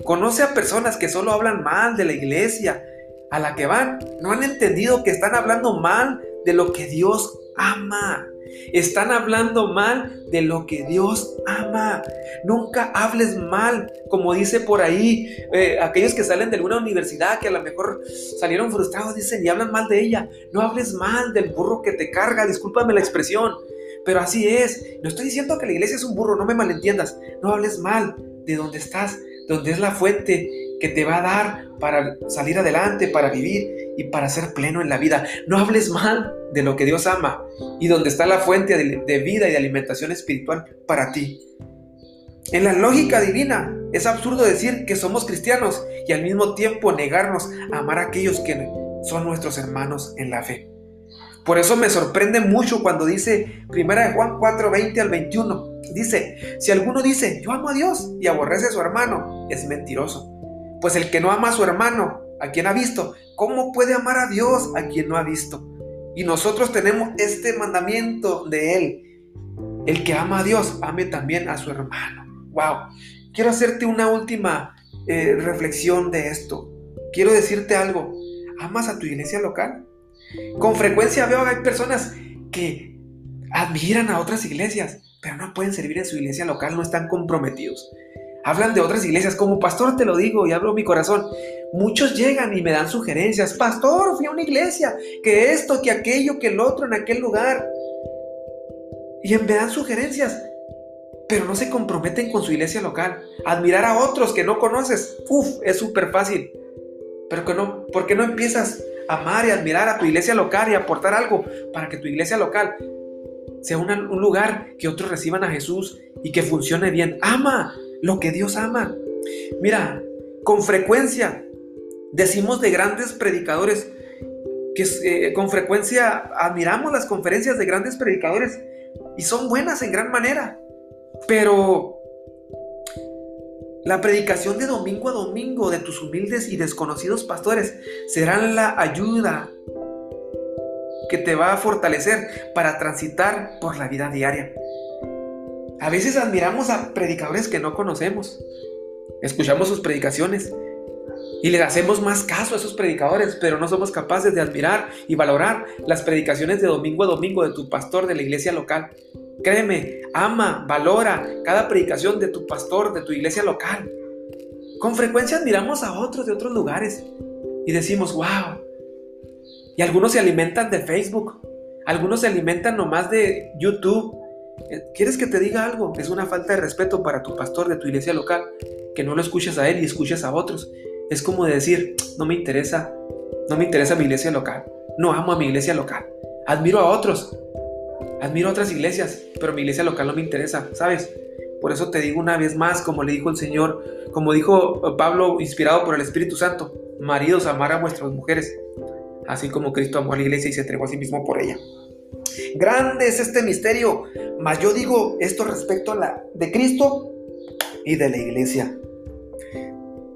Conoce 0.03 0.43
a 0.43 0.53
personas 0.53 0.97
que 0.97 1.09
solo 1.09 1.31
hablan 1.31 1.63
mal 1.63 1.95
de 1.95 2.05
la 2.05 2.13
iglesia 2.13 2.83
a 3.31 3.39
la 3.39 3.55
que 3.55 3.65
van. 3.65 3.99
No 4.21 4.31
han 4.31 4.43
entendido 4.43 5.03
que 5.03 5.11
están 5.11 5.35
hablando 5.35 5.79
mal 5.79 6.21
de 6.45 6.53
lo 6.53 6.73
que 6.73 6.85
Dios 6.87 7.39
ama. 7.55 8.27
Están 8.73 9.11
hablando 9.11 9.69
mal 9.69 10.25
de 10.29 10.41
lo 10.41 10.65
que 10.65 10.83
Dios 10.83 11.35
ama. 11.45 12.01
Nunca 12.43 12.91
hables 12.93 13.37
mal, 13.37 13.91
como 14.09 14.33
dice 14.33 14.59
por 14.59 14.81
ahí, 14.81 15.27
eh, 15.53 15.79
aquellos 15.81 16.13
que 16.13 16.23
salen 16.23 16.49
de 16.49 16.57
alguna 16.57 16.77
universidad 16.77 17.39
que 17.39 17.47
a 17.47 17.51
lo 17.51 17.61
mejor 17.61 18.01
salieron 18.39 18.71
frustrados, 18.71 19.15
dicen 19.15 19.43
y 19.43 19.49
hablan 19.49 19.71
mal 19.71 19.87
de 19.87 20.01
ella. 20.01 20.29
No 20.51 20.61
hables 20.61 20.93
mal 20.93 21.33
del 21.33 21.49
burro 21.49 21.81
que 21.81 21.93
te 21.93 22.11
carga, 22.11 22.45
discúlpame 22.45 22.93
la 22.93 22.99
expresión. 22.99 23.53
Pero 24.05 24.19
así 24.19 24.47
es. 24.47 24.85
No 25.01 25.09
estoy 25.09 25.25
diciendo 25.25 25.57
que 25.57 25.65
la 25.65 25.73
iglesia 25.73 25.95
es 25.95 26.03
un 26.03 26.15
burro, 26.15 26.35
no 26.35 26.45
me 26.45 26.53
malentiendas. 26.53 27.17
No 27.41 27.51
hables 27.51 27.79
mal 27.79 28.15
de 28.45 28.55
donde 28.55 28.77
estás, 28.77 29.17
donde 29.47 29.71
es 29.71 29.79
la 29.79 29.91
fuente 29.91 30.49
que 30.79 30.89
te 30.89 31.05
va 31.05 31.17
a 31.17 31.21
dar 31.21 31.65
para 31.79 32.17
salir 32.27 32.57
adelante, 32.57 33.07
para 33.07 33.31
vivir 33.31 33.93
y 33.97 34.05
para 34.05 34.29
ser 34.29 34.53
pleno 34.53 34.81
en 34.81 34.89
la 34.89 34.97
vida. 34.97 35.25
No 35.47 35.57
hables 35.57 35.89
mal 35.89 36.33
de 36.53 36.63
lo 36.63 36.75
que 36.75 36.85
Dios 36.85 37.07
ama 37.07 37.43
y 37.79 37.87
donde 37.87 38.09
está 38.09 38.25
la 38.25 38.39
fuente 38.39 38.77
de 38.77 39.19
vida 39.19 39.47
y 39.47 39.51
de 39.51 39.57
alimentación 39.57 40.11
espiritual 40.11 40.65
para 40.87 41.11
ti. 41.11 41.41
En 42.51 42.63
la 42.63 42.73
lógica 42.73 43.21
divina 43.21 43.75
es 43.91 44.05
absurdo 44.05 44.43
decir 44.43 44.85
que 44.85 44.95
somos 44.95 45.25
cristianos 45.25 45.85
y 46.07 46.13
al 46.13 46.21
mismo 46.21 46.53
tiempo 46.53 46.91
negarnos 46.91 47.49
a 47.71 47.79
amar 47.79 47.97
a 47.97 48.03
aquellos 48.03 48.39
que 48.41 48.69
son 49.03 49.25
nuestros 49.25 49.57
hermanos 49.57 50.13
en 50.17 50.29
la 50.29 50.43
fe. 50.43 50.74
Por 51.45 51.59
eso 51.59 51.77
me 51.77 51.91
sorprende 51.91 52.39
mucho 52.39 52.81
cuando 52.81 53.05
dice 53.05 53.65
1 53.69 54.13
Juan 54.15 54.39
4, 54.39 54.71
20 54.71 54.99
al 54.99 55.09
21. 55.09 55.75
Dice, 55.93 56.57
si 56.59 56.71
alguno 56.71 57.03
dice, 57.03 57.39
yo 57.43 57.51
amo 57.51 57.69
a 57.69 57.73
Dios 57.73 58.11
y 58.19 58.25
aborrece 58.25 58.65
a 58.65 58.71
su 58.71 58.81
hermano, 58.81 59.47
es 59.51 59.67
mentiroso. 59.67 60.27
Pues 60.81 60.95
el 60.95 61.11
que 61.11 61.21
no 61.21 61.31
ama 61.31 61.49
a 61.49 61.53
su 61.53 61.63
hermano, 61.63 62.21
a 62.41 62.51
quien 62.51 62.65
ha 62.65 62.73
visto, 62.73 63.13
¿cómo 63.35 63.71
puede 63.71 63.93
amar 63.93 64.17
a 64.17 64.27
Dios 64.27 64.71
a 64.75 64.87
quien 64.87 65.07
no 65.07 65.17
ha 65.17 65.23
visto? 65.23 65.63
Y 66.15 66.23
nosotros 66.23 66.71
tenemos 66.71 67.09
este 67.17 67.53
mandamiento 67.53 68.45
de 68.45 68.73
Él. 68.75 69.01
El 69.85 70.03
que 70.03 70.13
ama 70.13 70.39
a 70.39 70.43
Dios, 70.43 70.79
ame 70.81 71.05
también 71.05 71.47
a 71.47 71.57
su 71.59 71.69
hermano. 71.69 72.49
Wow. 72.53 72.95
Quiero 73.33 73.51
hacerte 73.51 73.85
una 73.85 74.07
última 74.07 74.75
eh, 75.07 75.35
reflexión 75.35 76.09
de 76.09 76.29
esto. 76.29 76.71
Quiero 77.13 77.31
decirte 77.31 77.75
algo. 77.75 78.13
¿Amas 78.59 78.87
a 78.87 78.97
tu 78.97 79.05
iglesia 79.05 79.39
local? 79.39 79.85
Con 80.59 80.75
frecuencia 80.75 81.25
veo 81.25 81.45
hay 81.45 81.57
personas 81.63 82.13
que 82.51 82.95
admiran 83.51 84.09
a 84.09 84.19
otras 84.19 84.45
iglesias, 84.45 84.99
pero 85.21 85.37
no 85.37 85.53
pueden 85.53 85.73
servir 85.73 85.97
en 85.97 86.05
su 86.05 86.17
iglesia 86.17 86.45
local, 86.45 86.75
no 86.75 86.81
están 86.81 87.07
comprometidos. 87.07 87.91
Hablan 88.43 88.75
de 88.75 88.81
otras 88.81 89.03
iglesias, 89.03 89.35
como 89.35 89.59
pastor 89.59 89.97
te 89.97 90.05
lo 90.05 90.15
digo 90.15 90.45
y 90.45 90.51
abro 90.51 90.73
mi 90.73 90.83
corazón. 90.83 91.25
Muchos 91.73 92.15
llegan 92.15 92.55
y 92.55 92.61
me 92.61 92.71
dan 92.71 92.87
sugerencias. 92.87 93.55
Pastor, 93.55 94.15
fui 94.17 94.27
a 94.27 94.31
una 94.31 94.43
iglesia, 94.43 94.95
que 95.23 95.51
esto, 95.51 95.81
que 95.81 95.89
aquello, 95.89 96.37
que 96.37 96.47
el 96.47 96.59
otro 96.59 96.85
en 96.85 96.93
aquel 96.93 97.19
lugar. 97.19 97.67
Y 99.23 99.35
me 99.37 99.55
dan 99.55 99.71
sugerencias, 99.71 100.39
pero 101.27 101.45
no 101.45 101.55
se 101.55 101.71
comprometen 101.71 102.31
con 102.31 102.43
su 102.43 102.51
iglesia 102.51 102.81
local. 102.81 103.19
Admirar 103.45 103.83
a 103.83 103.97
otros 103.97 104.31
que 104.31 104.43
no 104.43 104.59
conoces, 104.59 105.17
uff, 105.27 105.47
es 105.63 105.79
súper 105.79 106.11
fácil. 106.11 106.51
Pero 107.31 107.45
que 107.45 107.55
no, 107.55 107.87
¿por 107.87 108.05
qué 108.05 108.13
no 108.13 108.23
empiezas 108.23 108.79
amar 109.07 109.45
y 109.45 109.51
admirar 109.51 109.89
a 109.89 109.97
tu 109.97 110.05
iglesia 110.05 110.33
local 110.33 110.71
y 110.71 110.75
aportar 110.75 111.13
algo 111.13 111.45
para 111.73 111.89
que 111.89 111.97
tu 111.97 112.07
iglesia 112.07 112.37
local 112.37 112.75
sea 113.61 113.77
un 113.77 114.21
lugar 114.21 114.75
que 114.77 114.87
otros 114.87 115.09
reciban 115.09 115.43
a 115.43 115.49
Jesús 115.49 115.99
y 116.23 116.31
que 116.31 116.43
funcione 116.43 116.91
bien. 116.91 117.17
Ama 117.21 117.75
lo 118.01 118.19
que 118.19 118.31
Dios 118.31 118.57
ama. 118.57 118.95
Mira, 119.61 120.03
con 120.43 120.61
frecuencia 120.61 121.43
decimos 122.11 122.61
de 122.61 122.71
grandes 122.71 123.13
predicadores 123.13 123.91
que 124.75 124.85
eh, 125.03 125.33
con 125.33 125.49
frecuencia 125.49 126.29
admiramos 126.37 126.91
las 126.91 127.05
conferencias 127.05 127.57
de 127.57 127.65
grandes 127.65 127.95
predicadores 127.95 128.59
y 129.17 129.23
son 129.23 129.49
buenas 129.49 129.81
en 129.81 129.91
gran 129.91 130.11
manera. 130.11 130.59
Pero 131.27 131.94
la 133.85 134.01
predicación 134.01 134.57
de 134.57 134.65
domingo 134.65 135.09
a 135.09 135.13
domingo 135.13 135.69
de 135.69 135.77
tus 135.77 136.01
humildes 136.01 136.49
y 136.49 136.57
desconocidos 136.57 137.23
pastores 137.23 137.75
serán 138.07 138.55
la 138.55 138.79
ayuda 138.81 139.51
que 141.07 141.19
te 141.19 141.35
va 141.35 141.53
a 141.53 141.57
fortalecer 141.57 142.51
para 142.55 142.79
transitar 142.79 143.59
por 143.61 143.77
la 143.77 143.87
vida 143.87 144.09
diaria. 144.09 144.53
A 145.79 145.91
veces 145.91 146.17
admiramos 146.17 146.71
a 146.71 146.95
predicadores 146.95 147.47
que 147.47 147.59
no 147.59 147.75
conocemos. 147.75 148.43
Escuchamos 149.21 149.67
sus 149.67 149.81
predicaciones 149.81 150.51
y 151.43 151.51
le 151.51 151.61
hacemos 151.61 152.01
más 152.01 152.23
caso 152.23 152.55
a 152.55 152.57
esos 152.57 152.73
predicadores, 152.73 153.37
pero 153.39 153.59
no 153.59 153.67
somos 153.67 153.91
capaces 153.91 154.33
de 154.33 154.41
admirar 154.41 154.89
y 155.07 155.13
valorar 155.13 155.65
las 155.85 156.01
predicaciones 156.01 156.59
de 156.59 156.67
domingo 156.67 157.03
a 157.03 157.07
domingo 157.07 157.47
de 157.47 157.53
tu 157.53 157.69
pastor 157.69 158.07
de 158.07 158.15
la 158.15 158.23
iglesia 158.23 158.51
local. 158.51 158.89
Créeme, 159.43 160.01
ama, 160.13 160.65
valora 160.67 161.27
cada 161.43 161.67
predicación 161.67 162.19
de 162.19 162.29
tu 162.29 162.45
pastor, 162.47 162.93
de 162.93 163.01
tu 163.01 163.11
iglesia 163.11 163.43
local. 163.43 163.91
Con 164.79 164.95
frecuencia 164.95 165.37
admiramos 165.37 165.83
a 165.83 165.99
otros 165.99 166.25
de 166.25 166.33
otros 166.33 166.51
lugares 166.51 167.03
y 167.65 167.71
decimos, 167.71 168.13
wow. 168.13 168.61
Y 169.77 169.81
algunos 169.81 170.13
se 170.13 170.19
alimentan 170.19 170.69
de 170.71 170.79
Facebook, 170.79 171.41
algunos 171.85 172.21
se 172.21 172.27
alimentan 172.27 172.77
nomás 172.77 173.09
de 173.09 173.51
YouTube. 173.59 174.15
Eh, 174.69 174.83
¿Quieres 174.95 175.17
que 175.17 175.27
te 175.27 175.39
diga 175.39 175.65
algo? 175.65 175.93
Es 175.97 176.09
una 176.09 176.25
falta 176.25 176.55
de 176.55 176.61
respeto 176.61 177.03
para 177.03 177.21
tu 177.23 177.35
pastor 177.35 177.67
de 177.67 177.75
tu 177.75 177.87
iglesia 177.87 178.13
local, 178.13 178.43
que 178.95 179.03
no 179.03 179.15
lo 179.15 179.21
escuches 179.21 179.57
a 179.57 179.69
él 179.69 179.81
y 179.81 179.85
escuches 179.85 180.23
a 180.23 180.33
otros. 180.33 180.71
Es 181.09 181.21
como 181.21 181.45
decir, 181.45 181.95
no 182.17 182.25
me 182.25 182.33
interesa, 182.33 182.93
no 183.49 183.57
me 183.57 183.65
interesa 183.65 183.95
mi 183.95 184.05
iglesia 184.05 184.31
local, 184.31 184.63
no 184.97 185.11
amo 185.11 185.33
a 185.33 185.37
mi 185.37 185.45
iglesia 185.47 185.73
local, 185.73 186.05
admiro 186.47 186.79
a 186.79 186.89
otros, 186.89 187.37
Admiro 188.21 188.49
otras 188.49 188.71
iglesias, 188.71 189.21
pero 189.39 189.53
mi 189.53 189.61
iglesia 189.61 189.83
local 189.83 190.07
no 190.07 190.13
me 190.13 190.21
interesa, 190.21 190.69
¿sabes? 190.73 191.09
Por 191.61 191.71
eso 191.71 191.89
te 191.89 192.01
digo 192.01 192.19
una 192.19 192.37
vez 192.37 192.55
más, 192.55 192.81
como 192.81 193.03
le 193.03 193.13
dijo 193.13 193.29
el 193.29 193.37
Señor, 193.37 193.83
como 194.11 194.33
dijo 194.33 194.95
Pablo, 194.97 195.39
inspirado 195.39 195.83
por 195.83 195.95
el 195.95 196.01
Espíritu 196.01 196.35
Santo, 196.35 196.73
maridos, 196.99 197.45
amar 197.45 197.71
a 197.71 197.79
vuestras 197.79 198.11
mujeres, 198.11 198.55
así 199.27 199.49
como 199.49 199.73
Cristo 199.73 199.97
amó 199.97 200.13
a 200.13 200.17
la 200.17 200.23
iglesia 200.23 200.49
y 200.49 200.53
se 200.53 200.61
entregó 200.61 200.85
a 200.85 200.87
sí 200.87 200.97
mismo 200.97 201.25
por 201.25 201.41
ella. 201.41 201.57
Grande 202.55 203.07
es 203.07 203.19
este 203.19 203.41
misterio, 203.41 204.03
mas 204.39 204.59
yo 204.59 204.73
digo 204.73 205.17
esto 205.19 205.43
respecto 205.43 205.91
a 205.91 205.95
la 205.95 206.23
de 206.33 206.51
Cristo 206.51 207.11
y 207.83 207.95
de 207.95 208.09
la 208.09 208.17
iglesia. 208.17 208.77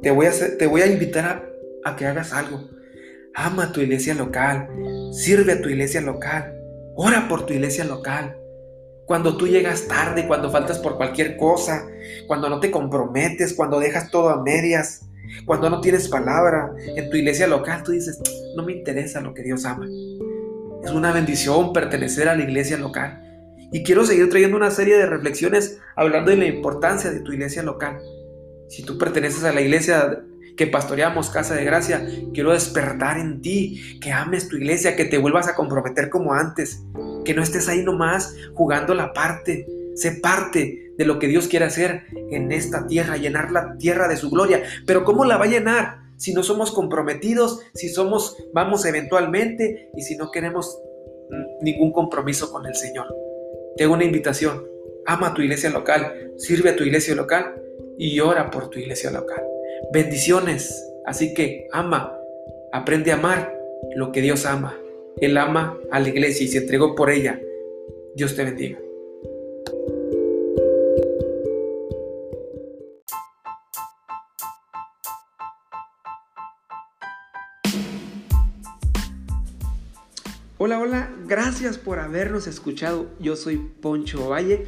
Te 0.02 0.12
voy 0.12 0.28
a, 0.28 0.32
te 0.58 0.68
voy 0.68 0.82
a 0.82 0.88
invitar 0.88 1.52
a 1.84 1.96
que 1.96 2.06
hagas 2.06 2.34
algo. 2.34 2.70
Ama 3.34 3.66
a 3.66 3.72
tu 3.72 3.82
iglesia 3.82 4.14
local, 4.16 4.70
sirve 5.12 5.54
a 5.54 5.62
tu 5.62 5.70
iglesia 5.70 6.02
local, 6.02 6.59
Ora 7.02 7.30
por 7.30 7.46
tu 7.46 7.54
iglesia 7.54 7.86
local. 7.86 8.36
Cuando 9.06 9.38
tú 9.38 9.48
llegas 9.48 9.88
tarde, 9.88 10.28
cuando 10.28 10.52
faltas 10.52 10.80
por 10.80 10.98
cualquier 10.98 11.38
cosa, 11.38 11.88
cuando 12.28 12.50
no 12.50 12.60
te 12.60 12.72
comprometes, 12.72 13.54
cuando 13.54 13.80
dejas 13.80 14.12
todo 14.12 14.28
a 14.28 14.44
medias, 14.44 15.08
cuando 15.46 15.70
no 15.70 15.80
tienes 15.80 16.10
palabra 16.10 16.74
en 16.98 17.10
tu 17.10 17.16
iglesia 17.16 17.48
local, 17.48 17.84
tú 17.84 17.94
dices, 17.94 18.22
no 18.54 18.66
me 18.66 18.74
interesa 18.74 19.22
lo 19.22 19.34
que 19.34 19.44
Dios 19.44 19.64
ama. 19.64 19.88
Es 20.84 20.92
una 20.92 21.14
bendición 21.14 21.72
pertenecer 21.72 22.28
a 22.28 22.36
la 22.36 22.44
iglesia 22.44 22.78
local. 22.78 23.24
Y 23.72 23.82
quiero 23.84 24.06
seguir 24.06 24.30
trayendo 24.30 24.58
una 24.58 24.70
serie 24.70 24.98
de 24.98 25.06
reflexiones 25.06 25.80
hablando 25.96 26.32
de 26.32 26.38
la 26.38 26.48
importancia 26.48 27.12
de 27.12 27.22
tu 27.22 27.32
iglesia 27.32 27.64
local. 27.64 28.02
Si 28.68 28.84
tú 28.84 28.98
perteneces 28.98 29.46
a 29.46 29.54
la 29.54 29.62
iglesia 29.62 30.22
que 30.60 30.68
pastoreamos 30.68 31.30
Casa 31.30 31.56
de 31.56 31.64
Gracia, 31.64 32.06
quiero 32.34 32.52
despertar 32.52 33.18
en 33.18 33.42
ti, 33.42 33.98
que 34.02 34.12
ames 34.12 34.50
tu 34.50 34.58
iglesia, 34.58 34.98
que 34.98 35.06
te 35.06 35.18
vuelvas 35.18 35.48
a 35.48 35.56
comprometer 35.56 36.10
como 36.10 36.34
antes, 36.34 36.84
que 37.24 37.34
no 37.34 37.42
estés 37.42 37.70
ahí 37.70 37.82
nomás 37.82 38.36
jugando 38.56 38.94
la 38.94 39.14
parte, 39.14 39.66
sé 39.96 40.12
parte 40.22 40.92
de 40.98 41.06
lo 41.06 41.18
que 41.18 41.28
Dios 41.30 41.48
quiere 41.48 41.64
hacer 41.64 42.08
en 42.30 42.52
esta 42.52 42.88
tierra, 42.88 43.16
llenar 43.16 43.54
la 43.54 43.78
tierra 43.78 44.10
de 44.10 44.18
su 44.18 44.30
gloria. 44.30 44.62
Pero 44.86 45.06
¿cómo 45.06 45.24
la 45.24 45.38
va 45.38 45.46
a 45.46 45.48
llenar? 45.48 46.00
Si 46.18 46.34
no 46.34 46.44
somos 46.44 46.74
comprometidos, 46.74 47.62
si 47.74 47.88
somos, 47.88 48.36
vamos 48.54 48.84
eventualmente 48.84 49.90
y 49.96 50.02
si 50.02 50.18
no 50.18 50.30
queremos 50.30 50.78
ningún 51.62 51.94
compromiso 51.94 52.52
con 52.52 52.66
el 52.66 52.76
Señor. 52.76 53.08
Tengo 53.78 53.94
una 53.94 54.04
invitación. 54.04 54.66
Ama 55.06 55.28
a 55.28 55.34
tu 55.34 55.42
iglesia 55.42 55.70
local, 55.70 56.34
sirve 56.36 56.72
a 56.72 56.76
tu 56.76 56.84
iglesia 56.84 57.16
local 57.16 57.56
y 57.98 58.20
ora 58.20 58.52
por 58.52 58.70
tu 58.70 58.78
iglesia 58.78 59.10
local 59.10 59.42
bendiciones. 59.92 60.86
Así 61.06 61.34
que 61.34 61.68
ama, 61.72 62.18
aprende 62.72 63.12
a 63.12 63.16
amar 63.16 63.54
lo 63.96 64.12
que 64.12 64.22
Dios 64.22 64.46
ama. 64.46 64.78
Él 65.22 65.38
ama 65.38 65.78
a 65.92 66.00
la 66.00 66.10
iglesia 66.10 66.46
y 66.46 66.48
se 66.48 66.60
entregó 66.60 66.96
por 66.96 67.10
ella. 67.10 67.40
Dios 68.16 68.36
te 68.36 68.44
bendiga. 68.44 68.80
Hola, 80.62 80.78
hola, 80.82 81.10
gracias 81.26 81.78
por 81.78 82.00
habernos 82.00 82.46
escuchado. 82.46 83.08
Yo 83.20 83.38
soy 83.38 83.58
Poncho 83.82 84.28
Valle 84.28 84.68